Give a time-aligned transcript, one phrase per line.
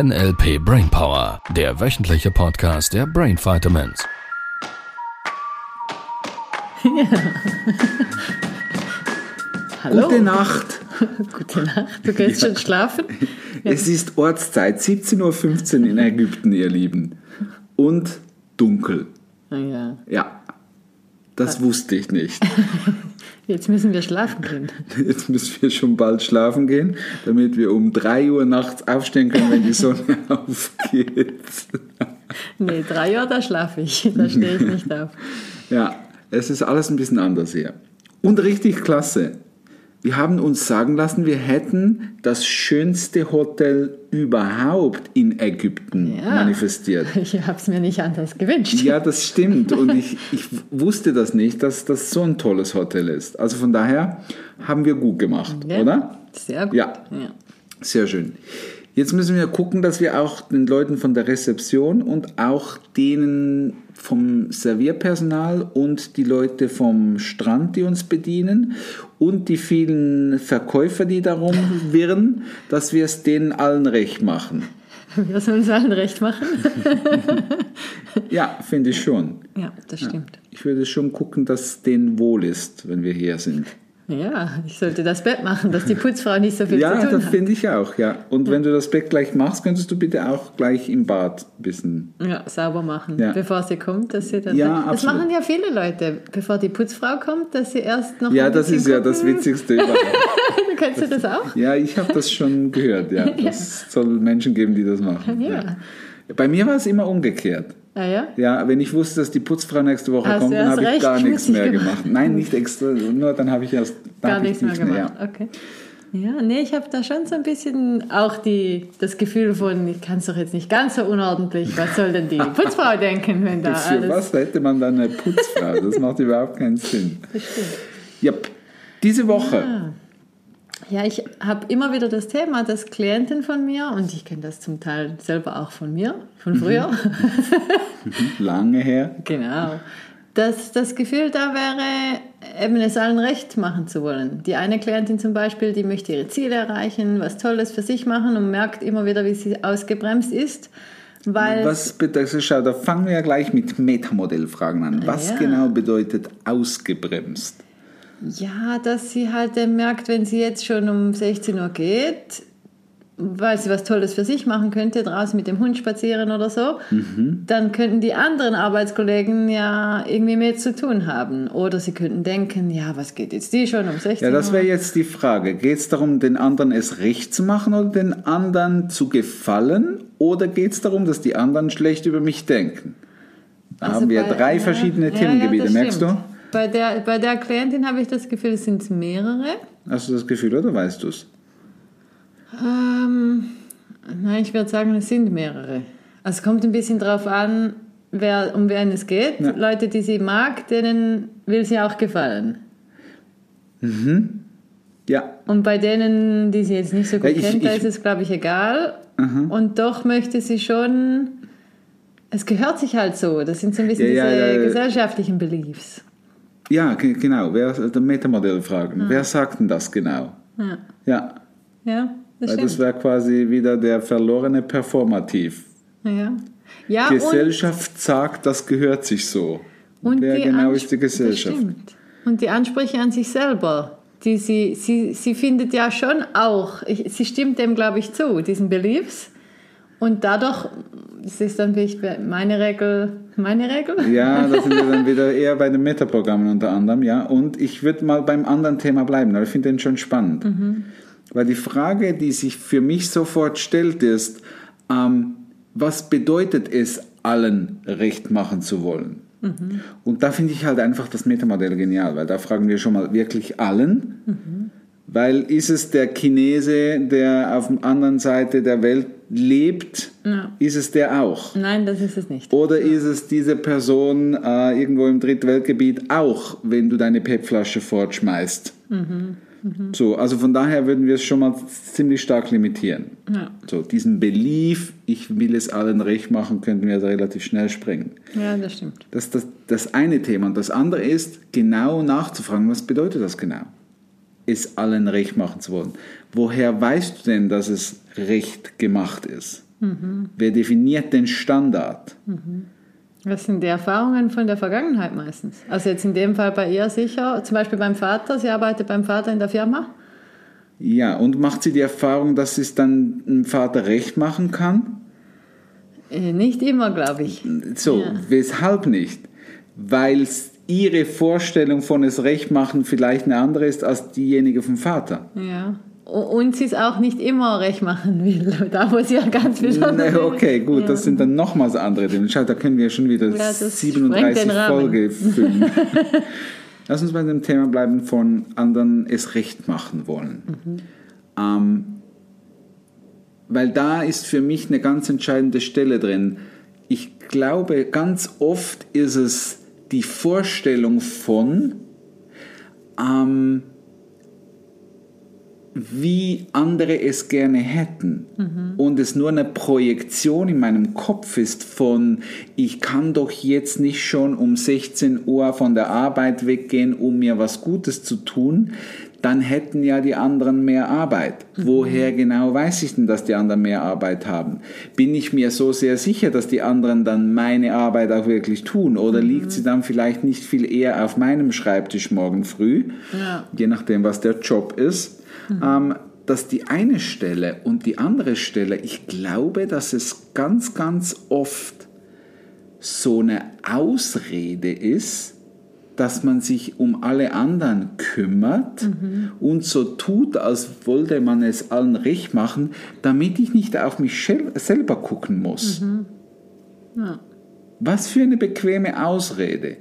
[0.00, 4.04] NLP Brainpower, der wöchentliche Podcast der Brain Vitamins.
[6.84, 6.90] Ja.
[9.82, 10.08] Hallo.
[10.08, 10.78] Gute Nacht.
[11.32, 11.88] Gute Nacht.
[12.04, 13.06] Du gehst schon schlafen?
[13.64, 17.18] Es ist Ortszeit, 17.15 Uhr in Ägypten, ihr Lieben.
[17.74, 18.20] Und
[18.56, 19.08] dunkel.
[19.50, 19.96] Ah, Ja.
[20.08, 20.42] Ja,
[21.34, 22.40] das wusste ich nicht.
[23.46, 24.72] Jetzt müssen wir schlafen gehen.
[25.06, 29.50] Jetzt müssen wir schon bald schlafen gehen, damit wir um 3 Uhr nachts aufstehen können,
[29.50, 31.34] wenn die Sonne aufgeht.
[32.58, 34.10] Nee, drei Uhr, da schlafe ich.
[34.14, 35.10] Da stehe ich nicht auf.
[35.70, 35.96] Ja,
[36.30, 37.74] es ist alles ein bisschen anders hier.
[38.20, 39.38] Und richtig klasse.
[40.00, 46.36] Wir haben uns sagen lassen, wir hätten das schönste Hotel überhaupt in Ägypten Ja.
[46.36, 47.06] manifestiert.
[47.16, 48.80] Ich habe es mir nicht anders gewünscht.
[48.82, 49.72] Ja, das stimmt.
[49.72, 53.38] Und ich, ich wusste das nicht, dass das so ein tolles Hotel ist.
[53.40, 54.18] Also von daher
[54.66, 55.80] haben wir gut gemacht, Ja.
[55.80, 56.18] oder?
[56.32, 56.74] Sehr gut.
[56.74, 56.92] Ja.
[57.10, 57.30] ja.
[57.80, 58.34] Sehr schön.
[58.98, 63.74] Jetzt müssen wir gucken, dass wir auch den Leuten von der Rezeption und auch denen
[63.94, 68.72] vom Servierpersonal und die Leute vom Strand, die uns bedienen
[69.20, 71.54] und die vielen Verkäufer, die darum
[71.92, 74.64] wirren, dass wir es denen allen recht machen.
[75.16, 76.48] Wir sollen es allen recht machen.
[78.30, 79.36] Ja, finde ich schon.
[79.56, 80.40] Ja, das stimmt.
[80.50, 83.66] Ich würde schon gucken, dass es denen wohl ist, wenn wir hier sind.
[84.10, 87.10] Ja, ich sollte das Bett machen, dass die Putzfrau nicht so viel Ja, zu tun
[87.12, 87.30] das hat.
[87.30, 88.16] finde ich auch, ja.
[88.30, 91.62] Und wenn du das Bett gleich machst, könntest du bitte auch gleich im Bad ein
[91.62, 92.14] bisschen.
[92.26, 93.32] Ja, sauber machen, Ja.
[93.32, 94.14] bevor sie kommt.
[94.14, 95.16] Dass sie dann Ja, das absolut.
[95.16, 98.86] machen ja viele Leute, bevor die Putzfrau kommt, dass sie erst noch Ja, das ist
[98.88, 99.36] ja das gucken.
[99.36, 99.98] Witzigste überhaupt.
[100.78, 101.54] Kennst du das auch?
[101.54, 103.26] Ja, ich habe das schon gehört, ja.
[103.30, 105.38] Das soll Menschen geben, die das machen.
[105.40, 105.76] Ja.
[106.36, 107.74] Bei mir war es immer umgekehrt.
[107.94, 108.28] Ah ja?
[108.36, 111.20] Ja, wenn ich wusste, dass die Putzfrau nächste Woche Hast kommt, dann habe ich gar
[111.20, 112.04] nichts mehr gemacht.
[112.04, 115.14] Nein, nicht extra, nur dann habe ich erst Gar nichts ich mehr gemacht.
[115.20, 115.48] Okay.
[116.12, 120.00] Ja, nee, ich habe da schon so ein bisschen auch die, das Gefühl von, ich
[120.00, 121.76] kann es doch jetzt nicht ganz so unordentlich.
[121.76, 124.08] Was soll denn die Putzfrau denken, wenn da Für alles.
[124.08, 125.80] was hätte man dann eine Putzfrau?
[125.80, 127.18] Das macht überhaupt keinen Sinn.
[127.32, 127.66] Das stimmt.
[128.22, 128.48] Yep.
[129.02, 129.56] Diese Woche.
[129.56, 129.92] Ja,
[130.90, 134.80] ich habe immer wieder das Thema, dass Klienten von mir, und ich kenne das zum
[134.80, 136.90] Teil selber auch von mir, von früher,
[138.38, 139.14] Lange her.
[139.24, 139.80] genau,
[140.34, 142.20] dass das Gefühl da wäre,
[142.64, 144.42] eben es allen recht machen zu wollen.
[144.44, 148.36] Die eine Klientin zum Beispiel, die möchte ihre Ziele erreichen, was Tolles für sich machen
[148.36, 150.70] und merkt immer wieder, wie sie ausgebremst ist,
[151.24, 155.06] weil Was bedeutet, schau, da fangen wir ja gleich mit Metamodellfragen an.
[155.06, 155.36] Was Ja.
[155.36, 157.56] genau bedeutet ausgebremst?
[158.22, 162.42] Ja, dass sie halt merkt, wenn sie jetzt schon um 16 Uhr geht,
[163.20, 166.78] weil sie was Tolles für sich machen könnte, draußen mit dem Hund spazieren oder so,
[167.46, 171.48] dann könnten die anderen Arbeitskollegen ja irgendwie mehr zu tun haben.
[171.48, 174.52] Oder sie könnten denken, ja, was geht jetzt die schon um 16 Ja, das Uhr?
[174.54, 175.54] wäre jetzt die Frage.
[175.54, 180.04] Geht es darum, den anderen es recht zu machen oder den anderen zu gefallen?
[180.18, 182.94] Oder geht es darum, dass die anderen schlecht über mich denken?
[183.80, 186.12] Da Also haben wir bei- drei verschiedene ja, Themengebiete, ja, merkst stimmt.
[186.12, 186.37] du?
[186.50, 189.44] Bei der, bei der Klientin habe ich das Gefühl, es sind mehrere.
[189.88, 191.26] Hast du das Gefühl oder weißt du es?
[192.62, 193.44] Ähm,
[194.22, 195.82] nein, ich würde sagen, es sind mehrere.
[196.22, 197.74] Also es kommt ein bisschen drauf an,
[198.10, 199.40] wer, um wen es geht.
[199.40, 199.50] Ja.
[199.50, 202.58] Leute, die sie mag, denen will sie auch gefallen.
[205.08, 207.84] Ja, Und bei denen, die sie jetzt nicht so gut Ja, ich- kennt, da ist
[207.84, 208.94] es, glaube ich, egal.
[209.48, 211.28] Und doch möchte sie schon.
[212.30, 213.42] Es gehört sich halt so.
[213.42, 216.02] Das sind so ein bisschen Ja, diese gesellschaftlichen Beliefs.
[216.68, 217.52] Ja, ge- genau.
[217.52, 219.04] Wer, der Metamodell fragen.
[219.08, 220.32] Wer sagt denn das genau?
[220.56, 221.34] Ja, Ja,
[221.84, 225.64] ja das weil das wäre quasi wieder der verlorene Performativ.
[226.04, 226.32] Ja,
[226.86, 229.60] ja Gesellschaft sagt, das gehört sich so.
[230.02, 231.56] Und Wer genau Ansp- ist die Gesellschaft?
[232.24, 237.12] Und die Ansprüche an sich selber, die sie, sie, sie findet ja schon auch, ich,
[237.12, 239.30] sie stimmt dem, glaube ich, zu, diesen Beliefs.
[239.98, 240.68] Und dadurch,
[241.28, 241.76] das ist dann
[242.26, 244.10] meine Regel, meine Regel?
[244.12, 247.22] Ja, da sind wir dann wieder eher bei den Metaprogrammen unter anderem, ja.
[247.22, 250.44] Und ich würde mal beim anderen Thema bleiben, weil ich finde den schon spannend.
[251.32, 254.40] Weil die Frage, die sich für mich sofort stellt, ist,
[254.90, 255.34] ähm,
[255.74, 259.20] was bedeutet es, allen recht machen zu wollen?
[260.04, 263.12] Und da finde ich halt einfach das Metamodell genial, weil da fragen wir schon mal
[263.12, 264.14] wirklich allen.
[265.10, 270.52] Weil ist es der Chinese, der auf der anderen Seite der Welt lebt, Ja.
[270.58, 271.54] ist es der auch?
[271.54, 272.52] Nein, das ist es nicht.
[272.52, 278.74] Oder ist es diese Person äh, irgendwo im Drittweltgebiet auch, wenn du deine PET-Flasche fortschmeißt?
[279.92, 283.06] So, also von daher würden wir es schon mal ziemlich stark limitieren.
[283.32, 283.50] Ja.
[283.66, 288.12] So, diesen Belief, ich will es allen recht machen, könnten wir relativ schnell sprengen.
[288.34, 289.04] Ja, das stimmt.
[289.10, 290.46] Das ist das, das eine Thema.
[290.46, 293.62] Und das andere ist, genau nachzufragen, was bedeutet das genau?
[294.48, 295.92] Es allen recht machen zu wollen.
[296.32, 299.64] Woher weißt du denn, dass es recht gemacht ist?
[300.36, 302.16] Wer definiert den Standard?
[303.24, 305.58] Das sind die Erfahrungen von der Vergangenheit meistens.
[305.68, 309.04] Also jetzt in dem Fall bei ihr sicher, zum Beispiel beim Vater, sie arbeitet beim
[309.04, 309.88] Vater in der Firma.
[310.80, 315.00] Ja, und macht sie die Erfahrung, dass sie es dann dem Vater recht machen kann?
[316.10, 317.44] Äh, Nicht immer, glaube ich.
[317.74, 318.12] So, Ja.
[318.28, 319.20] weshalb nicht?
[319.76, 320.26] Weil
[320.68, 325.30] ihre Vorstellung von es recht machen vielleicht eine andere ist als diejenige vom Vater.
[325.34, 325.74] Ja.
[326.04, 328.68] Und sie es auch nicht immer recht machen will.
[328.70, 330.86] Da wo sie ja ganz besonders Ne, okay, gut, Ja.
[330.88, 332.28] das sind dann nochmals andere Dinge.
[332.28, 334.80] Schau, da können wir schon wieder Ja, das sprengt 37 den Rahmen.
[334.80, 335.64] Folge füllen.
[336.86, 340.42] Lass uns bei dem Thema bleiben von anderen es recht machen wollen.
[340.64, 340.76] Mhm.
[341.38, 341.84] Ähm,
[343.48, 346.36] weil da ist für mich eine ganz entscheidende Stelle drin.
[346.88, 349.57] Ich glaube, ganz oft ist es
[349.92, 351.74] die Vorstellung von,
[352.98, 353.62] ähm,
[355.74, 358.26] wie andere es gerne hätten.
[358.78, 362.20] Und es nur eine Projektion in meinem Kopf ist von,
[362.56, 367.38] ich kann doch jetzt nicht schon um 16 Uhr von der Arbeit weggehen, um mir
[367.38, 368.72] was Gutes zu tun,
[369.20, 371.46] dann hätten ja die anderen mehr Arbeit.
[371.56, 374.60] Woher genau weiß ich denn, dass die anderen mehr Arbeit haben?
[374.94, 378.96] Bin ich mir so sehr sicher, dass die anderen dann meine Arbeit auch wirklich tun?
[378.96, 382.84] Oder liegt sie dann vielleicht nicht viel eher auf meinem Schreibtisch morgen früh?
[383.12, 383.48] Ja.
[383.56, 385.22] Je nachdem, was der Job ist.
[385.50, 385.94] Ähm,
[386.26, 391.88] dass die eine Stelle und die andere Stelle, ich glaube, dass es ganz, ganz oft
[392.80, 395.37] so eine Ausrede ist,
[395.98, 398.88] dass man sich um alle anderen kümmert
[399.40, 402.70] und so tut, als wollte man es allen recht machen,
[403.02, 405.82] damit ich nicht auf mich selber gucken muss.
[406.96, 407.18] Ja.
[407.80, 409.78] Was für eine bequeme Ausrede.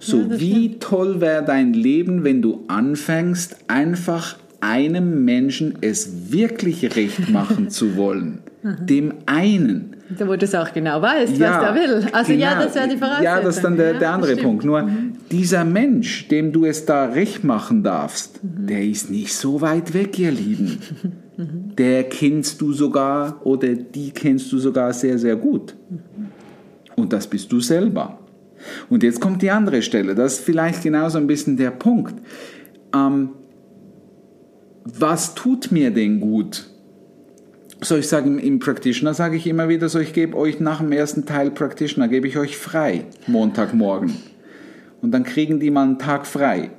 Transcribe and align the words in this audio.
So 0.00 0.16
Ja, 0.18 0.40
wie 0.40 0.78
toll 0.78 1.20
wäre 1.20 1.44
dein 1.44 1.74
Leben, 1.74 2.24
wenn 2.24 2.42
du 2.42 2.64
anfängst, 2.66 3.56
einfach 3.68 4.36
einem 4.60 5.24
Menschen 5.24 5.74
es 5.80 6.30
wirklich 6.32 6.96
recht 6.96 7.28
machen 7.30 7.70
zu 7.70 7.96
wollen. 7.96 8.40
Dem 8.62 9.14
einen. 9.26 9.96
Da 10.18 10.28
wo 10.28 10.36
du 10.36 10.44
es 10.44 10.54
auch 10.54 10.72
genau 10.72 11.00
weißt, 11.00 11.32
was 11.32 11.38
der 11.38 11.74
will. 11.74 12.06
Also 12.12 12.32
ja, 12.32 12.52
genau. 12.52 12.64
das 12.64 12.74
wäre 12.74 12.88
die 12.88 12.96
Voraussetzung. 12.96 13.24
Ja, 13.24 13.40
das 13.40 13.56
ist 13.56 13.62
dann 13.62 13.76
der, 13.76 13.92
Ja, 13.92 13.98
der 13.98 14.10
andere. 14.10 14.36
Punkt. 14.36 14.64
Nur 14.64 14.86
dieser 15.30 15.64
Mensch, 15.64 16.28
dem 16.28 16.52
du 16.52 16.66
es 16.66 16.84
da 16.84 17.06
recht 17.06 17.42
machen 17.42 17.82
darfst, 17.82 18.42
Mhm. 18.42 18.66
der 18.66 18.84
ist 18.84 19.10
nicht 19.10 19.32
so 19.34 19.60
weit 19.62 19.94
weg, 19.94 20.18
ihr 20.18 20.30
Lieben. 20.30 20.78
Der 21.78 22.04
kennst 22.04 22.60
du 22.60 22.74
sogar 22.74 23.40
oder 23.46 23.68
die 23.68 24.10
kennst 24.10 24.52
du 24.52 24.58
sogar 24.58 24.92
sehr, 24.92 25.18
sehr 25.18 25.36
gut. 25.36 25.74
Und 26.96 27.14
das 27.14 27.26
bist 27.26 27.50
du 27.50 27.60
selber. 27.60 28.18
Und 28.90 29.02
jetzt 29.02 29.22
kommt 29.22 29.40
die 29.40 29.50
andere 29.50 29.80
Stelle. 29.80 30.14
Das 30.14 30.34
ist 30.34 30.44
vielleicht 30.44 30.82
genauso 30.82 31.16
ein 31.16 31.26
bisschen 31.26 31.56
der 31.56 31.70
Punkt. 31.70 32.14
Ähm, 32.94 33.30
was 34.84 35.34
tut 35.34 35.72
mir 35.72 35.90
denn 35.90 36.20
gut? 36.20 36.66
So, 37.82 37.96
ich 37.96 38.08
sage 38.08 38.28
im, 38.28 38.58
Practitioner, 38.58 39.14
sage 39.14 39.36
ich 39.36 39.46
immer 39.46 39.68
wieder 39.68 39.88
so, 39.88 39.98
ich 39.98 40.12
gebe 40.12 40.36
euch 40.36 40.60
nach 40.60 40.80
dem 40.80 40.92
ersten 40.92 41.24
Teil 41.24 41.50
Practitioner, 41.50 42.08
gebe 42.08 42.28
ich 42.28 42.36
euch 42.36 42.58
frei, 42.58 43.06
Montagmorgen. 43.26 44.12
Und 45.00 45.12
dann 45.12 45.24
kriegen 45.24 45.60
die 45.60 45.70
mal 45.70 45.84
einen 45.84 45.98
Tag 45.98 46.26
frei. 46.26 46.70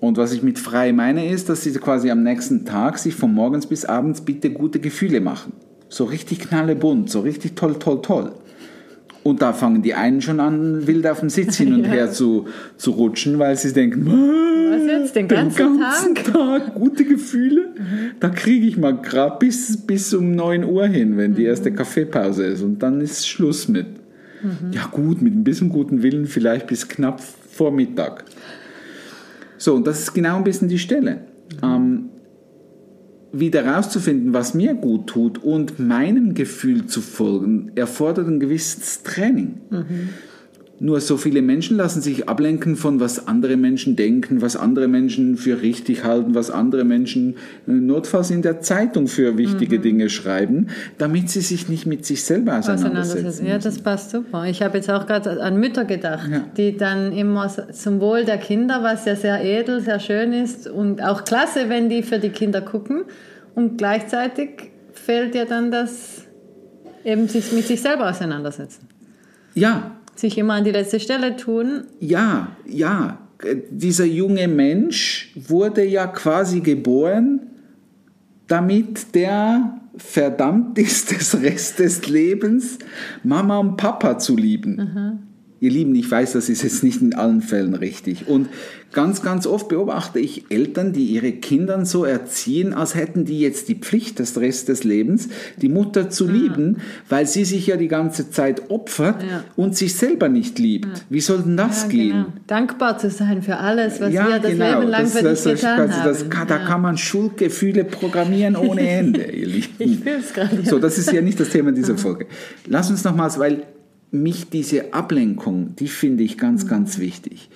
Und 0.00 0.16
was 0.18 0.32
ich 0.32 0.42
mit 0.42 0.58
frei 0.58 0.92
meine, 0.92 1.30
ist, 1.30 1.48
dass 1.48 1.62
sie 1.62 1.72
quasi 1.72 2.10
am 2.10 2.22
nächsten 2.22 2.66
Tag 2.66 2.98
sich 2.98 3.14
von 3.14 3.32
morgens 3.32 3.66
bis 3.66 3.86
abends 3.86 4.20
bitte 4.20 4.50
gute 4.50 4.80
Gefühle 4.80 5.20
machen. 5.20 5.52
So 5.88 6.04
richtig 6.04 6.40
knallebunt, 6.40 7.10
so 7.10 7.20
richtig 7.20 7.56
toll, 7.56 7.78
toll, 7.78 8.02
toll. 8.02 8.32
Und 9.22 9.42
da 9.42 9.52
fangen 9.52 9.82
die 9.82 9.92
einen 9.94 10.22
schon 10.22 10.40
an, 10.40 10.86
wild 10.86 11.06
auf 11.06 11.20
dem 11.20 11.28
Sitz 11.28 11.56
hin 11.58 11.74
und 11.74 11.84
Ja. 11.84 11.90
her 11.90 12.10
zu, 12.12 12.46
zu 12.78 12.92
rutschen, 12.92 13.38
weil 13.38 13.54
sie 13.56 13.72
denken, 13.72 14.06
Was 14.06 14.86
jetzt, 14.86 15.14
den 15.16 15.28
ganzen, 15.28 15.78
ganzen 15.80 16.14
Tag? 16.14 16.32
Tag 16.32 16.74
gute 16.74 17.04
Gefühle. 17.04 17.68
Da 18.18 18.30
kriege 18.30 18.66
ich 18.66 18.78
mal 18.78 18.96
gerade 18.96 19.36
bis, 19.38 19.76
bis 19.86 20.14
um 20.14 20.34
9 20.34 20.64
Uhr 20.64 20.86
hin, 20.86 21.16
wenn 21.18 21.34
die 21.34 21.44
erste 21.44 21.70
Kaffeepause 21.72 22.44
ist. 22.46 22.62
Und 22.62 22.82
dann 22.82 23.00
ist 23.00 23.28
Schluss 23.28 23.68
mit. 23.68 23.86
Ja 24.72 24.86
gut, 24.90 25.20
mit 25.20 25.34
ein 25.34 25.44
bisschen 25.44 25.68
guten 25.68 26.02
Willen 26.02 26.26
vielleicht 26.26 26.66
bis 26.66 26.88
knapp 26.88 27.20
vor 27.20 27.70
Mittag. 27.72 28.24
So, 29.58 29.74
und 29.74 29.86
das 29.86 30.00
ist 30.00 30.14
genau 30.14 30.36
ein 30.38 30.44
bisschen 30.44 30.68
die 30.68 30.78
Stelle. 30.78 31.18
Ähm, 31.62 32.06
wieder 33.32 33.64
herauszufinden, 33.64 34.32
was 34.32 34.54
mir 34.54 34.74
gut 34.74 35.06
tut 35.08 35.38
und 35.42 35.78
meinem 35.78 36.34
Gefühl 36.34 36.86
zu 36.86 37.00
folgen, 37.00 37.72
erfordert 37.74 38.28
ein 38.28 38.40
gewisses 38.40 39.02
Training. 39.02 39.60
Nur 40.82 41.00
so 41.02 41.18
viele 41.18 41.42
Menschen 41.42 41.76
lassen 41.76 42.00
sich 42.00 42.26
ablenken 42.26 42.74
von 42.74 43.00
was 43.00 43.28
andere 43.28 43.58
Menschen 43.58 43.96
denken, 43.96 44.40
was 44.40 44.56
andere 44.56 44.88
Menschen 44.88 45.36
für 45.36 45.60
richtig 45.60 46.04
halten, 46.04 46.34
was 46.34 46.50
andere 46.50 46.84
Menschen 46.84 47.36
äh, 47.68 47.72
notfalls 47.72 48.30
in 48.30 48.40
der 48.40 48.62
Zeitung 48.62 49.06
für 49.06 49.36
wichtige 49.36 49.78
Dinge 49.78 50.08
schreiben, 50.08 50.68
damit 50.96 51.28
sie 51.28 51.42
sich 51.42 51.68
nicht 51.68 51.84
mit 51.84 52.06
sich 52.06 52.24
selber 52.24 52.58
auseinandersetzen. 52.58 52.96
Auseinandersetzen. 53.26 53.46
Ja, 53.46 53.58
das 53.58 53.78
passt 53.78 54.10
super. 54.10 54.46
Ich 54.46 54.62
habe 54.62 54.78
jetzt 54.78 54.90
auch 54.90 55.06
gerade 55.06 55.42
an 55.42 55.60
Mütter 55.60 55.84
gedacht, 55.84 56.30
Ja. 56.32 56.44
die 56.56 56.74
dann 56.78 57.12
immer 57.12 57.48
zum 57.72 58.00
Wohl 58.00 58.24
der 58.24 58.38
Kinder, 58.38 58.82
was 58.82 59.04
ja 59.04 59.16
sehr 59.16 59.44
edel, 59.44 59.82
sehr 59.82 60.00
schön 60.00 60.32
ist 60.32 60.66
und 60.66 61.02
auch 61.04 61.24
klasse, 61.24 61.68
wenn 61.68 61.90
die 61.90 62.02
für 62.02 62.18
die 62.18 62.30
Kinder 62.30 62.62
gucken. 62.62 63.02
Und 63.54 63.76
gleichzeitig 63.76 64.70
fehlt 64.94 65.34
ja 65.34 65.44
dann 65.44 65.70
das 65.70 66.22
eben 67.04 67.28
sich 67.28 67.52
mit 67.52 67.66
sich 67.66 67.82
selber 67.82 68.08
auseinandersetzen. 68.08 68.88
ja, 69.54 69.96
Sich 70.20 70.36
immer 70.36 70.52
an 70.52 70.64
die 70.64 70.70
letzte 70.70 71.00
Stelle 71.00 71.36
tun. 71.36 71.84
Ja, 71.98 72.48
ja. 72.66 73.18
Äh, 73.42 73.56
Dieser 73.70 74.04
junge 74.04 74.48
Mensch 74.48 75.32
wurde 75.34 75.82
ja 75.82 76.06
quasi 76.06 76.60
geboren, 76.60 77.40
damit 78.46 79.14
der 79.14 79.80
verdammt 79.96 80.78
ist, 80.78 81.10
des 81.10 81.40
Rest 81.40 81.78
des 81.78 82.06
Lebens 82.06 82.78
Mama 83.24 83.56
und 83.56 83.78
Papa 83.78 84.18
zu 84.18 84.36
lieben. 84.36 85.26
Ihr 85.62 85.70
Lieben, 85.70 85.94
ich 85.94 86.10
weiß, 86.10 86.32
das 86.32 86.48
ist 86.48 86.62
jetzt 86.62 86.82
nicht 86.82 87.02
in 87.02 87.14
allen 87.14 87.42
Fällen 87.42 87.74
richtig. 87.74 88.26
Und 88.28 88.48
ganz, 88.92 89.20
ganz 89.20 89.46
oft 89.46 89.68
beobachte 89.68 90.18
ich 90.18 90.50
Eltern, 90.50 90.94
die 90.94 91.04
ihre 91.04 91.32
Kinder 91.32 91.84
so 91.84 92.06
erziehen, 92.06 92.72
als 92.72 92.94
hätten 92.94 93.26
die 93.26 93.40
jetzt 93.40 93.68
die 93.68 93.74
Pflicht, 93.74 94.18
des 94.20 94.40
Rest 94.40 94.68
des 94.68 94.84
Lebens, 94.84 95.28
die 95.60 95.68
Mutter 95.68 96.08
zu 96.08 96.26
lieben, 96.26 96.78
weil 97.10 97.26
sie 97.26 97.44
sich 97.44 97.66
ja 97.66 97.76
die 97.76 97.88
ganze 97.88 98.30
Zeit 98.30 98.70
opfert 98.70 99.22
Ja. 99.22 99.44
und 99.54 99.76
sich 99.76 99.94
selber 99.96 100.30
nicht 100.30 100.58
liebt. 100.58 101.04
Wie 101.10 101.20
soll 101.20 101.42
denn 101.42 101.58
das 101.58 101.82
Ja, 101.82 101.88
gehen? 101.90 102.10
genau. 102.12 102.26
Dankbar 102.46 102.96
zu 102.96 103.10
sein 103.10 103.42
für 103.42 103.58
alles, 103.58 104.00
was 104.00 104.12
wir 104.12 104.38
das 104.40 104.50
Leben 104.52 104.58
lang 104.60 104.80
genau. 104.80 104.90
das, 105.02 105.12
für 105.12 105.22
das, 105.24 105.42
dich 105.42 105.52
das, 105.52 105.60
getan 105.60 105.86
das, 105.88 105.96
haben. 105.98 106.04
das 106.08 106.30
kann, 106.30 106.48
Da 106.48 106.58
kann 106.58 106.80
man 106.80 106.96
Schuldgefühle 106.96 107.84
programmieren 107.84 108.56
ohne 108.56 108.80
Ende, 108.88 109.22
ihr 109.30 109.46
Lieben. 109.46 109.68
Ich 109.78 109.98
fühl's 109.98 110.32
gerade, 110.32 110.56
ja. 110.56 110.64
So, 110.70 110.78
das 110.78 110.96
ist 110.96 111.12
ja 111.12 111.20
nicht 111.20 111.38
das 111.38 111.50
Thema 111.50 111.70
dieser 111.72 111.98
Folge. 111.98 112.26
Lass 112.66 112.90
uns 112.90 113.04
nochmals, 113.04 113.38
weil 113.38 113.62
mich 114.10 114.50
diese 114.50 114.92
Ablenkung, 114.92 115.74
die 115.76 115.88
finde 115.88 116.24
ich 116.24 116.38
ganz, 116.38 116.66
ganz 116.66 116.98
wichtig. 116.98 117.48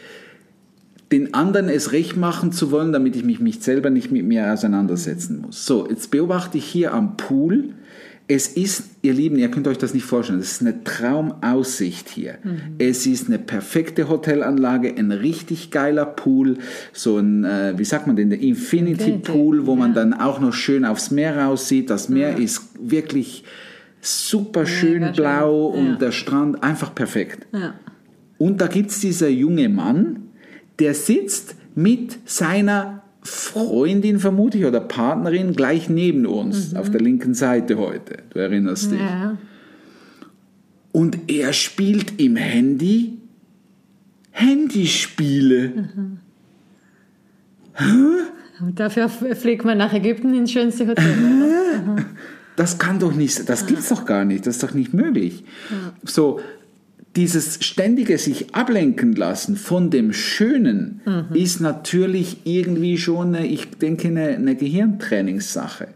Den 1.13 1.35
anderen 1.35 1.69
es 1.69 1.93
recht 1.93 2.17
machen 2.17 2.53
zu 2.53 2.71
wollen, 2.71 2.93
damit 2.93 3.15
ich 3.17 3.25
mich, 3.25 3.41
mich 3.41 3.61
selber 3.61 3.91
nicht 3.91 4.11
mit 4.11 4.25
mir 4.25 4.53
auseinandersetzen 4.53 5.41
muss. 5.41 5.67
So, 5.67 5.89
jetzt 5.89 6.11
beobachte 6.11 6.59
ich 6.59 6.65
hier 6.65 6.93
am 6.93 7.17
Pool 7.17 7.75
Es 8.27 8.49
ist, 8.49 8.85
ihr 9.03 9.13
Lieben, 9.13 9.37
ihr 9.37 9.51
könnt 9.51 9.69
euch 9.69 9.77
das 9.77 9.93
nicht 9.93 10.07
vorstellen, 10.07 10.39
es 10.39 10.53
ist 10.53 10.63
eine 10.63 10.83
Traumaussicht 10.83 12.09
hier. 12.09 12.39
Mhm. 12.43 12.59
Es 12.79 13.05
ist 13.05 13.29
eine 13.29 13.39
perfekte 13.39 14.09
Hotelanlage, 14.09 14.95
ein 14.97 15.13
richtig 15.13 15.71
geiler 15.71 16.07
Pool, 16.07 16.57
so 16.95 17.19
ein, 17.19 17.45
äh, 17.45 17.75
wie 17.77 17.85
sagt 17.85 18.07
man 18.07 18.17
denn, 18.17 18.31
der 18.31 18.41
Infinity, 18.41 19.11
Infinity, 19.11 19.31
Pool, 19.31 19.67
wo 19.67 19.77
man 19.77 19.91
ja. 19.91 19.97
dann 19.97 20.15
auch 20.15 20.41
noch 20.41 20.55
schön 20.55 20.87
aufs 20.87 21.11
Meer 21.11 21.37
raussieht. 21.37 21.91
Das 21.91 22.09
Meer 22.09 22.39
ist 22.39 22.63
wirklich 22.81 23.45
super 24.05 24.67
schön 24.67 25.03
schön, 25.03 25.13
blau 25.13 25.67
und 25.67 25.87
ja. 25.87 25.95
der 25.97 26.13
Strand 26.13 26.63
einfach 26.63 26.95
perfekt. 26.95 27.47
Ja. 27.53 27.75
Und 28.39 28.61
da 28.61 28.67
gibt 28.67 28.91
es 28.91 29.01
dieser 29.01 29.29
junge 29.29 29.69
Mann, 29.69 30.29
der 30.79 30.95
sitzt 30.95 31.57
mit 31.75 32.19
seiner 32.25 33.03
Freundin, 33.23 34.19
vermute 34.19 34.59
ich, 34.59 34.67
oder 34.67 34.81
Partnerin 34.81 35.55
gleich 35.55 35.89
neben 35.89 36.27
uns, 36.27 36.75
auf 36.75 36.91
der 36.91 37.01
linken 37.01 37.33
Seite 37.33 37.79
heute. 37.79 38.19
Du 38.31 38.39
erinnerst 38.39 38.93
dich. 38.93 39.01
Und 40.93 41.19
er 41.29 41.53
spielt 41.53 42.21
im 42.21 42.37
Handy 42.37 43.19
Handyspiele. 44.35 45.87
Und 48.61 48.81
dafür 48.81 49.09
fliegt 49.09 49.65
man 49.65 49.79
nach 49.79 49.93
Ägypten 49.93 50.35
ins 50.35 50.51
schönste 50.51 50.89
Hotel. 50.89 51.15
Das 52.57 52.79
kann 52.79 52.99
doch 52.99 53.15
nicht, 53.15 53.49
das 53.49 53.67
gibt's 53.67 53.89
doch 53.89 54.05
gar 54.05 54.25
nicht, 54.25 54.47
das 54.47 54.57
ist 54.57 54.63
doch 54.63 54.75
nicht 54.75 54.95
möglich. 54.95 55.45
So, 56.05 56.41
dieses 57.17 57.65
ständige 57.65 58.19
sich 58.19 58.55
ablenken 58.55 59.15
lassen 59.15 59.57
von 59.57 59.91
dem 59.91 60.13
Schönen 60.13 61.01
ist 61.33 61.61
natürlich 61.61 62.39
irgendwie 62.45 62.99
schon, 62.99 63.37
eine, 63.37 63.47
ich 63.47 63.71
denke, 63.71 64.09
eine, 64.09 64.29
eine 64.31 64.57
Gehirntrainingssache. 64.57 65.89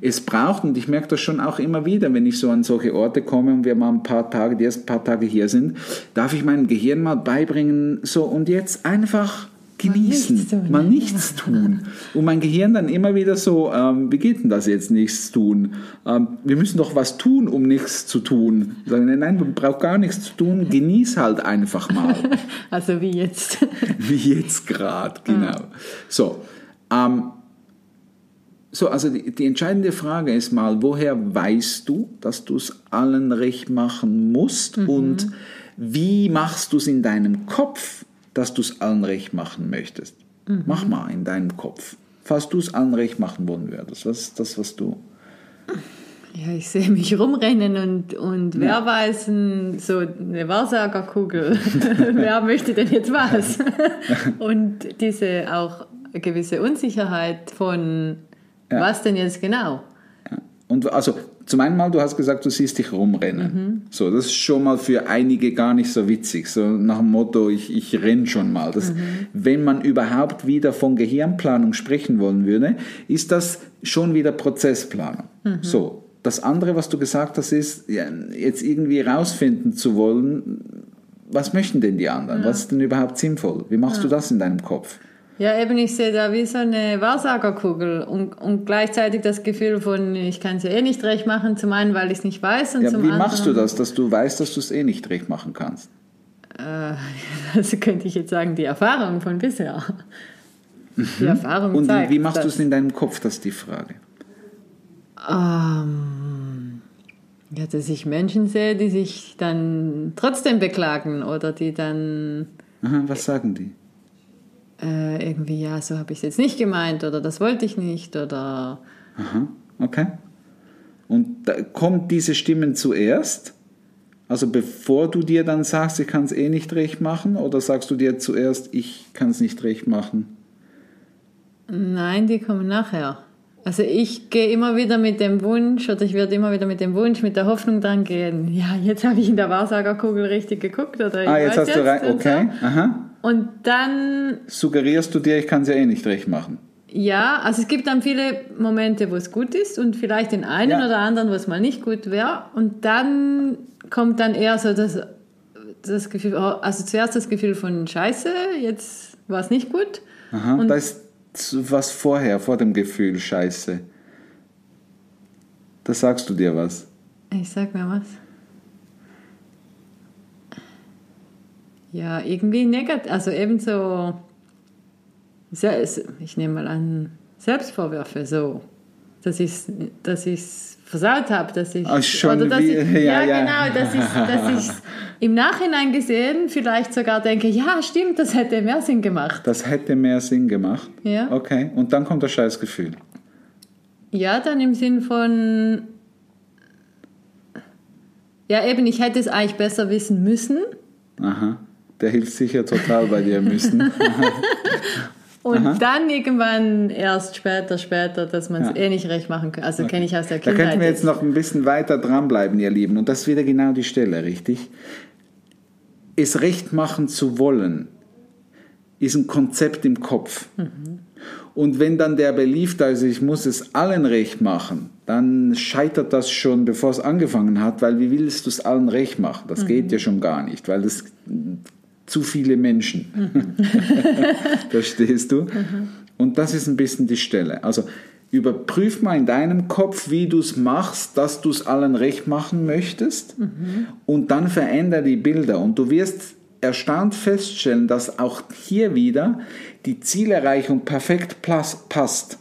Es 0.00 0.22
braucht, 0.22 0.64
und 0.64 0.78
ich 0.78 0.88
merke 0.88 1.08
das 1.08 1.20
schon 1.20 1.40
auch 1.40 1.58
immer 1.58 1.84
wieder, 1.84 2.12
wenn 2.14 2.24
ich 2.24 2.38
so 2.38 2.50
an 2.50 2.64
solche 2.64 2.94
Orte 2.94 3.20
komme 3.20 3.52
und 3.52 3.64
wir 3.64 3.74
mal 3.74 3.90
ein 3.90 4.02
paar 4.02 4.30
Tage, 4.30 4.56
die 4.56 4.64
ersten 4.64 4.86
paar 4.86 5.04
Tage 5.04 5.26
hier 5.26 5.50
sind, 5.50 5.76
darf 6.14 6.32
ich 6.32 6.44
meinem 6.44 6.66
Gehirn 6.66 7.02
mal 7.02 7.16
beibringen, 7.16 8.00
so 8.02 8.24
und 8.24 8.48
jetzt 8.48 8.86
einfach 8.86 9.48
genießen, 9.88 10.36
nichts 10.36 10.50
tun, 10.50 10.70
mal 10.70 10.84
nichts 10.84 11.34
tun. 11.34 11.82
Und 12.14 12.24
mein 12.24 12.40
Gehirn 12.40 12.74
dann 12.74 12.88
immer 12.88 13.14
wieder 13.14 13.36
so, 13.36 13.72
ähm, 13.72 14.10
wie 14.10 14.18
geht 14.18 14.42
denn 14.42 14.50
das 14.50 14.66
jetzt, 14.66 14.90
nichts 14.90 15.30
tun? 15.30 15.74
Ähm, 16.06 16.28
wir 16.44 16.56
müssen 16.56 16.78
doch 16.78 16.94
was 16.94 17.18
tun, 17.18 17.48
um 17.48 17.62
nichts 17.62 18.06
zu 18.06 18.20
tun. 18.20 18.76
Sagen, 18.86 19.06
nein, 19.06 19.18
nein, 19.20 19.36
man 19.36 19.54
braucht 19.54 19.80
gar 19.80 19.98
nichts 19.98 20.22
zu 20.22 20.34
tun, 20.34 20.68
genieß 20.68 21.16
halt 21.16 21.40
einfach 21.44 21.90
mal. 21.90 22.14
Also 22.70 23.00
wie 23.00 23.10
jetzt. 23.10 23.58
wie 23.98 24.34
jetzt 24.34 24.66
gerade, 24.66 25.20
genau. 25.24 25.60
So, 26.08 26.40
ähm, 26.90 27.30
so, 28.74 28.88
also 28.88 29.08
die, 29.08 29.32
die 29.32 29.46
entscheidende 29.46 29.92
Frage 29.92 30.34
ist 30.34 30.52
mal, 30.52 30.82
woher 30.82 31.34
weißt 31.34 31.88
du, 31.88 32.08
dass 32.20 32.44
du 32.44 32.56
es 32.56 32.82
allen 32.90 33.30
recht 33.30 33.70
machen 33.70 34.32
musst 34.32 34.78
und 34.78 35.28
wie 35.76 36.28
machst 36.28 36.72
du 36.72 36.76
es 36.78 36.86
in 36.86 37.02
deinem 37.02 37.46
Kopf, 37.46 38.04
dass 38.34 38.54
du 38.54 38.60
es 38.60 38.80
allen 38.80 39.04
recht 39.04 39.32
machen 39.32 39.70
möchtest? 39.70 40.16
Mach 40.66 40.86
mal 40.86 41.10
in 41.10 41.24
deinem 41.24 41.56
Kopf. 41.56 41.96
Falls 42.22 42.48
du 42.48 42.58
es 42.58 42.74
allen 42.74 42.94
recht 42.94 43.18
machen 43.18 43.48
wollen 43.48 43.70
würdest, 43.70 44.06
was 44.06 44.20
ist 44.20 44.40
das, 44.40 44.58
was 44.58 44.76
du... 44.76 44.96
Ja, 46.34 46.52
ich 46.52 46.68
sehe 46.68 46.90
mich 46.90 47.16
rumrennen 47.18 47.76
und, 47.76 48.14
und 48.14 48.58
wer 48.58 48.84
weiß, 48.84 49.26
so 49.78 49.98
eine 49.98 50.48
Wahrsagerkugel. 50.48 51.56
wer 52.12 52.40
möchte 52.40 52.74
denn 52.74 52.90
jetzt 52.90 53.12
was? 53.12 53.58
und 54.40 55.00
diese 55.00 55.46
auch 55.54 55.86
gewisse 56.12 56.60
Unsicherheit 56.60 57.52
von 57.52 58.16
was 58.68 59.02
denn 59.02 59.16
jetzt 59.16 59.40
genau? 59.40 59.84
Und 60.68 60.92
also 60.92 61.14
zum 61.46 61.60
einen 61.60 61.76
mal, 61.76 61.90
du 61.90 62.00
hast 62.00 62.16
gesagt, 62.16 62.44
du 62.44 62.50
siehst 62.50 62.78
dich 62.78 62.92
rumrennen. 62.92 63.82
So, 63.90 64.10
das 64.10 64.26
ist 64.26 64.34
schon 64.34 64.64
mal 64.64 64.78
für 64.78 65.08
einige 65.08 65.52
gar 65.52 65.74
nicht 65.74 65.92
so 65.92 66.08
witzig. 66.08 66.48
So 66.48 66.66
nach 66.66 66.98
dem 66.98 67.10
Motto, 67.10 67.50
ich, 67.50 67.74
ich 67.74 68.00
renn 68.02 68.26
schon 68.26 68.52
mal. 68.52 68.70
Das, 68.70 68.92
Wenn 69.32 69.62
man 69.62 69.82
überhaupt 69.82 70.46
wieder 70.46 70.72
von 70.72 70.96
Gehirnplanung 70.96 71.72
sprechen 71.72 72.18
wollen 72.18 72.46
würde, 72.46 72.76
ist 73.08 73.30
das 73.30 73.60
schon 73.82 74.14
wieder 74.14 74.32
Prozessplanung. 74.32 75.24
So, 75.60 76.04
das 76.22 76.42
andere, 76.42 76.74
was 76.74 76.88
du 76.88 76.98
gesagt 76.98 77.36
hast, 77.36 77.52
ist, 77.52 77.88
ja, 77.88 78.06
jetzt 78.36 78.62
irgendwie 78.62 79.02
rausfinden 79.02 79.74
zu 79.74 79.94
wollen, 79.94 80.86
was 81.30 81.52
möchten 81.52 81.80
denn 81.80 81.98
die 81.98 82.08
anderen? 82.08 82.44
Was 82.44 82.60
ist 82.60 82.70
denn 82.72 82.80
überhaupt 82.80 83.18
sinnvoll? 83.18 83.66
Wie 83.68 83.76
machst 83.76 84.02
du 84.02 84.08
das 84.08 84.30
in 84.30 84.38
deinem 84.38 84.62
Kopf? 84.62 84.98
Ja, 85.36 85.58
eben, 85.60 85.76
ich 85.78 85.96
sehe 85.96 86.12
da 86.12 86.32
wie 86.32 86.46
so 86.46 86.58
eine 86.58 87.00
Wahrsagerkugel 87.00 88.02
und, 88.02 88.34
und 88.40 88.66
gleichzeitig 88.66 89.22
das 89.22 89.42
Gefühl 89.42 89.80
von, 89.80 90.14
ich 90.14 90.38
kann 90.40 90.58
es 90.58 90.62
ja 90.62 90.70
eh 90.70 90.80
nicht 90.82 91.02
recht 91.02 91.26
machen, 91.26 91.56
zum 91.56 91.72
einen, 91.72 91.92
weil 91.92 92.12
ich 92.12 92.18
es 92.18 92.24
nicht 92.24 92.40
weiß 92.40 92.76
und 92.76 92.82
Ja, 92.82 92.90
zum 92.90 93.02
wie 93.02 93.06
anderen... 93.06 93.18
machst 93.18 93.44
du 93.44 93.52
das, 93.52 93.74
dass 93.74 93.94
du 93.94 94.10
weißt, 94.10 94.38
dass 94.38 94.54
du 94.54 94.60
es 94.60 94.70
eh 94.70 94.84
nicht 94.84 95.10
recht 95.10 95.28
machen 95.28 95.52
kannst? 95.52 95.90
Äh, 96.56 96.94
also 97.56 97.76
könnte 97.78 98.06
ich 98.06 98.14
jetzt 98.14 98.30
sagen, 98.30 98.54
die 98.54 98.64
Erfahrung 98.64 99.20
von 99.20 99.38
bisher. 99.38 99.82
Die 100.96 101.24
Erfahrung 101.26 101.70
Mhm. 101.72 101.76
Und 101.78 101.86
zeigt, 101.86 102.10
wie 102.12 102.20
machst 102.20 102.44
du 102.44 102.46
es 102.46 102.60
in 102.60 102.70
deinem 102.70 102.92
Kopf, 102.94 103.18
das 103.18 103.34
ist 103.34 103.44
die 103.44 103.50
Frage. 103.50 103.96
Ähm, 105.28 106.82
ja, 107.50 107.66
dass 107.66 107.88
ich 107.88 108.06
Menschen 108.06 108.46
sehe, 108.46 108.76
die 108.76 108.90
sich 108.90 109.34
dann 109.36 110.12
trotzdem 110.14 110.60
beklagen 110.60 111.24
oder 111.24 111.50
die 111.52 111.74
dann 111.74 112.46
Aha, 112.82 113.02
was 113.06 113.24
sagen 113.24 113.54
die? 113.54 113.72
Äh, 114.82 115.28
irgendwie, 115.30 115.62
ja, 115.62 115.80
so 115.80 115.98
habe 115.98 116.12
ich 116.12 116.18
es 116.18 116.22
jetzt 116.22 116.38
nicht 116.38 116.58
gemeint 116.58 117.04
oder 117.04 117.20
das 117.20 117.40
wollte 117.40 117.64
ich 117.64 117.76
nicht 117.76 118.16
oder 118.16 118.80
Aha, 119.16 119.48
okay. 119.78 120.06
Und 121.08 121.44
da 121.44 121.60
kommt 121.62 122.10
diese 122.10 122.34
Stimmen 122.34 122.74
zuerst? 122.74 123.54
Also 124.26 124.48
bevor 124.48 125.10
du 125.10 125.20
dir 125.20 125.44
dann 125.44 125.62
sagst, 125.64 126.00
ich 126.00 126.06
kann 126.06 126.24
es 126.24 126.32
eh 126.32 126.48
nicht 126.48 126.72
recht 126.72 127.00
machen? 127.00 127.36
Oder 127.36 127.60
sagst 127.60 127.90
du 127.90 127.94
dir 127.96 128.18
zuerst, 128.18 128.74
ich 128.74 129.06
kann 129.12 129.30
es 129.30 129.40
nicht 129.40 129.62
recht 129.62 129.86
machen? 129.86 130.36
nein, 131.68 132.26
die 132.26 132.38
kommen 132.40 132.66
nachher. 132.68 133.18
Also 133.64 133.82
ich 133.82 134.28
gehe 134.28 134.50
immer 134.50 134.76
wieder 134.76 134.98
mit 134.98 135.20
dem 135.20 135.40
Wunsch 135.42 135.88
oder 135.88 136.02
ich 136.02 136.12
werde 136.12 136.34
immer 136.34 136.52
wieder 136.52 136.66
mit 136.66 136.80
dem 136.80 136.92
Wunsch, 136.94 137.22
mit 137.22 137.36
der 137.36 137.46
Hoffnung 137.46 137.80
dran 137.80 138.04
gehen, 138.04 138.52
ja, 138.52 138.76
jetzt 138.82 139.04
habe 139.04 139.18
ich 139.18 139.28
in 139.30 139.36
der 139.36 139.48
Wahrsagerkugel 139.48 140.26
richtig 140.26 140.60
geguckt 140.60 140.96
oder 141.00 141.22
ich 141.22 141.28
Ah, 141.28 141.38
jetzt 141.38 141.56
hast 141.56 141.74
du 141.74 141.82
rein. 141.84 142.00
Okay, 142.12 142.48
So. 142.60 142.66
aha. 142.66 143.10
Und 143.24 143.48
dann 143.62 144.40
Suggerierst 144.48 145.14
du 145.14 145.18
dir, 145.18 145.38
ich 145.38 145.46
kann 145.46 145.62
es 145.62 145.68
ja 145.68 145.74
eh 145.74 145.86
nicht 145.86 146.04
recht 146.06 146.28
machen? 146.28 146.58
Ja, 146.90 147.38
also 147.42 147.62
es 147.62 147.68
gibt 147.68 147.86
dann 147.86 148.02
viele 148.02 148.42
Momente, 148.58 149.10
wo 149.10 149.16
es 149.16 149.32
gut 149.32 149.54
ist 149.54 149.78
und 149.78 149.96
vielleicht 149.96 150.32
den 150.32 150.44
einen 150.44 150.72
Ja. 150.72 150.84
oder 150.84 150.98
anderen, 150.98 151.30
wo 151.30 151.32
es 151.32 151.46
mal 151.46 151.58
nicht 151.58 151.82
gut 151.82 152.10
wäre. 152.10 152.42
Und 152.54 152.84
dann 152.84 153.56
kommt 153.88 154.20
dann 154.20 154.34
eher 154.34 154.58
so 154.58 154.74
das, 154.74 154.98
das 155.80 156.10
Gefühl, 156.10 156.34
oh, 156.34 156.60
also 156.60 156.84
zuerst 156.84 157.16
das 157.16 157.30
Gefühl 157.30 157.54
von 157.54 157.86
Scheiße, 157.86 158.28
jetzt 158.60 159.16
war 159.26 159.40
es 159.40 159.48
nicht 159.48 159.72
gut. 159.72 160.02
Aha, 160.30 160.56
Und- 160.56 160.68
da 160.68 160.74
ist 160.74 161.00
was 161.70 161.90
vorher, 161.92 162.38
vor 162.38 162.58
dem 162.58 162.74
Gefühl, 162.74 163.18
scheiße. 163.18 163.80
Da 165.84 165.94
sagst 165.94 166.28
du 166.28 166.34
dir 166.34 166.54
was. 166.54 166.86
Ich 167.32 167.48
sag 167.48 167.72
mir 167.74 167.88
was. 167.88 168.06
Ja, 171.94 172.20
irgendwie 172.20 172.66
negativ, 172.66 173.08
also 173.12 173.30
ebenso, 173.30 174.14
ich 176.18 176.36
nehme 176.36 176.54
mal 176.54 176.66
an, 176.66 177.12
Selbstvorwürfe 177.38 178.26
so, 178.26 178.62
dass 179.22 179.38
ich 179.38 179.52
es 179.52 179.72
dass 180.02 180.26
ich's 180.26 180.76
versaut 180.84 181.30
habe, 181.30 181.52
dass 181.52 181.72
ich, 181.76 181.86
Ach, 181.86 182.02
schon 182.02 182.38
oder 182.38 182.46
dass 182.48 182.58
wie- 182.58 182.72
ich, 182.72 182.90
ja, 182.94 182.98
ja, 183.00 183.22
ja. 183.22 183.40
genau, 183.40 183.74
dass 183.78 183.94
ich 183.94 184.00
dass 184.00 184.66
ich 184.66 184.72
im 185.20 185.34
Nachhinein 185.34 185.92
gesehen 185.92 186.48
vielleicht 186.48 186.92
sogar 186.92 187.20
denke, 187.22 187.46
ja, 187.46 187.80
stimmt, 187.80 188.18
das 188.18 188.34
hätte 188.34 188.60
mehr 188.60 188.82
Sinn 188.82 189.00
gemacht. 189.00 189.42
Das 189.46 189.64
hätte 189.64 189.94
mehr 189.94 190.20
Sinn 190.20 190.48
gemacht. 190.48 190.90
Ja. 191.04 191.30
Okay, 191.30 191.70
und 191.76 191.92
dann 191.92 192.04
kommt 192.04 192.24
das 192.24 192.32
Scheißgefühl. 192.32 192.90
Ja, 194.10 194.40
dann 194.40 194.60
im 194.60 194.74
Sinn 194.74 195.00
von, 195.00 195.82
ja 198.50 198.66
eben, 198.66 198.84
ich 198.84 199.00
hätte 199.00 199.20
es 199.20 199.28
eigentlich 199.28 199.54
besser 199.54 199.88
wissen 199.90 200.24
müssen. 200.24 200.58
Aha. 201.20 201.60
Der 202.00 202.10
hilft 202.10 202.32
sicher 202.32 202.64
total 202.66 203.06
bei 203.06 203.22
dir 203.22 203.40
müssen. 203.40 203.80
Und 205.42 205.80
dann 205.82 206.08
irgendwann 206.08 206.88
erst 206.88 207.36
später, 207.36 207.76
später, 207.76 208.24
dass 208.24 208.48
man 208.48 208.62
es 208.62 208.68
Ja. 208.70 208.76
eh 208.76 208.88
nicht 208.88 209.06
recht 209.10 209.28
machen 209.28 209.52
kann. 209.52 209.62
Also 209.64 209.86
kenne 209.86 210.06
ich 210.06 210.16
aus 210.16 210.28
der 210.28 210.38
Da 210.38 210.44
Kindheit. 210.44 210.66
könnten 210.68 210.80
wir 210.80 210.88
jetzt 210.88 211.04
noch 211.04 211.20
ein 211.20 211.34
bisschen 211.34 211.66
weiter 211.66 211.98
dranbleiben, 211.98 212.58
ihr 212.58 212.70
Lieben. 212.70 212.96
Und 212.96 213.10
das 213.10 213.20
ist 213.22 213.26
wieder 213.26 213.44
genau 213.44 213.72
die 213.72 213.84
Stelle, 213.84 214.24
richtig? 214.24 214.70
Es 216.16 216.40
recht 216.40 216.72
machen 216.72 217.08
zu 217.08 217.38
wollen, 217.38 217.88
ist 219.00 219.16
ein 219.16 219.26
Konzept 219.26 219.84
im 219.84 220.00
Kopf. 220.00 220.46
Und 221.54 221.78
wenn 221.78 221.98
dann 221.98 222.16
der 222.16 222.32
Belief 222.32 222.78
da 222.78 222.86
ist, 222.88 223.02
ich 223.02 223.20
muss 223.20 223.44
es 223.44 223.74
allen 223.74 224.06
recht 224.06 224.40
machen, 224.40 224.88
dann 225.04 225.54
scheitert 225.54 226.14
das 226.14 226.30
schon, 226.30 226.64
bevor 226.64 226.88
es 226.90 227.00
angefangen 227.00 227.60
hat, 227.60 227.82
weil 227.82 227.98
wie 228.00 228.10
willst 228.10 228.46
du 228.46 228.50
es 228.50 228.60
allen 228.60 228.88
recht 228.88 229.18
machen? 229.18 229.44
Das 229.48 229.66
geht 229.66 229.92
ja 229.92 229.98
schon 229.98 230.20
gar 230.20 230.42
nicht, 230.42 230.68
weil 230.68 230.80
das 230.80 231.04
zu 232.06 232.22
viele 232.22 232.56
Menschen. 232.56 233.56
Verstehst 234.70 235.32
du? 235.32 235.46
Und 236.16 236.38
das 236.38 236.54
ist 236.54 236.66
ein 236.66 236.76
bisschen 236.76 237.06
die 237.06 237.16
Stelle. 237.16 237.64
Also 237.64 237.84
Überprüf 238.34 239.00
mal 239.00 239.16
in 239.16 239.26
deinem 239.26 239.68
Kopf, 239.68 240.10
wie 240.10 240.26
du 240.26 240.40
es 240.40 240.56
machst, 240.56 241.16
dass 241.16 241.40
du 241.40 241.50
es 241.50 241.68
allen 241.68 241.94
recht 241.94 242.26
machen 242.26 242.66
möchtest. 242.66 243.36
Und 244.06 244.32
dann 244.32 244.48
veränder 244.48 245.02
die 245.02 245.14
Bilder. 245.14 245.60
Und 245.60 245.78
du 245.78 245.88
wirst 245.88 246.34
erstaunt 246.60 247.14
feststellen, 247.14 247.86
dass 247.86 248.18
auch 248.18 248.42
hier 248.52 248.96
wieder 248.96 249.38
die 249.86 250.00
Zielerreichung 250.00 250.80
perfekt 250.80 251.42
passt. 251.42 252.38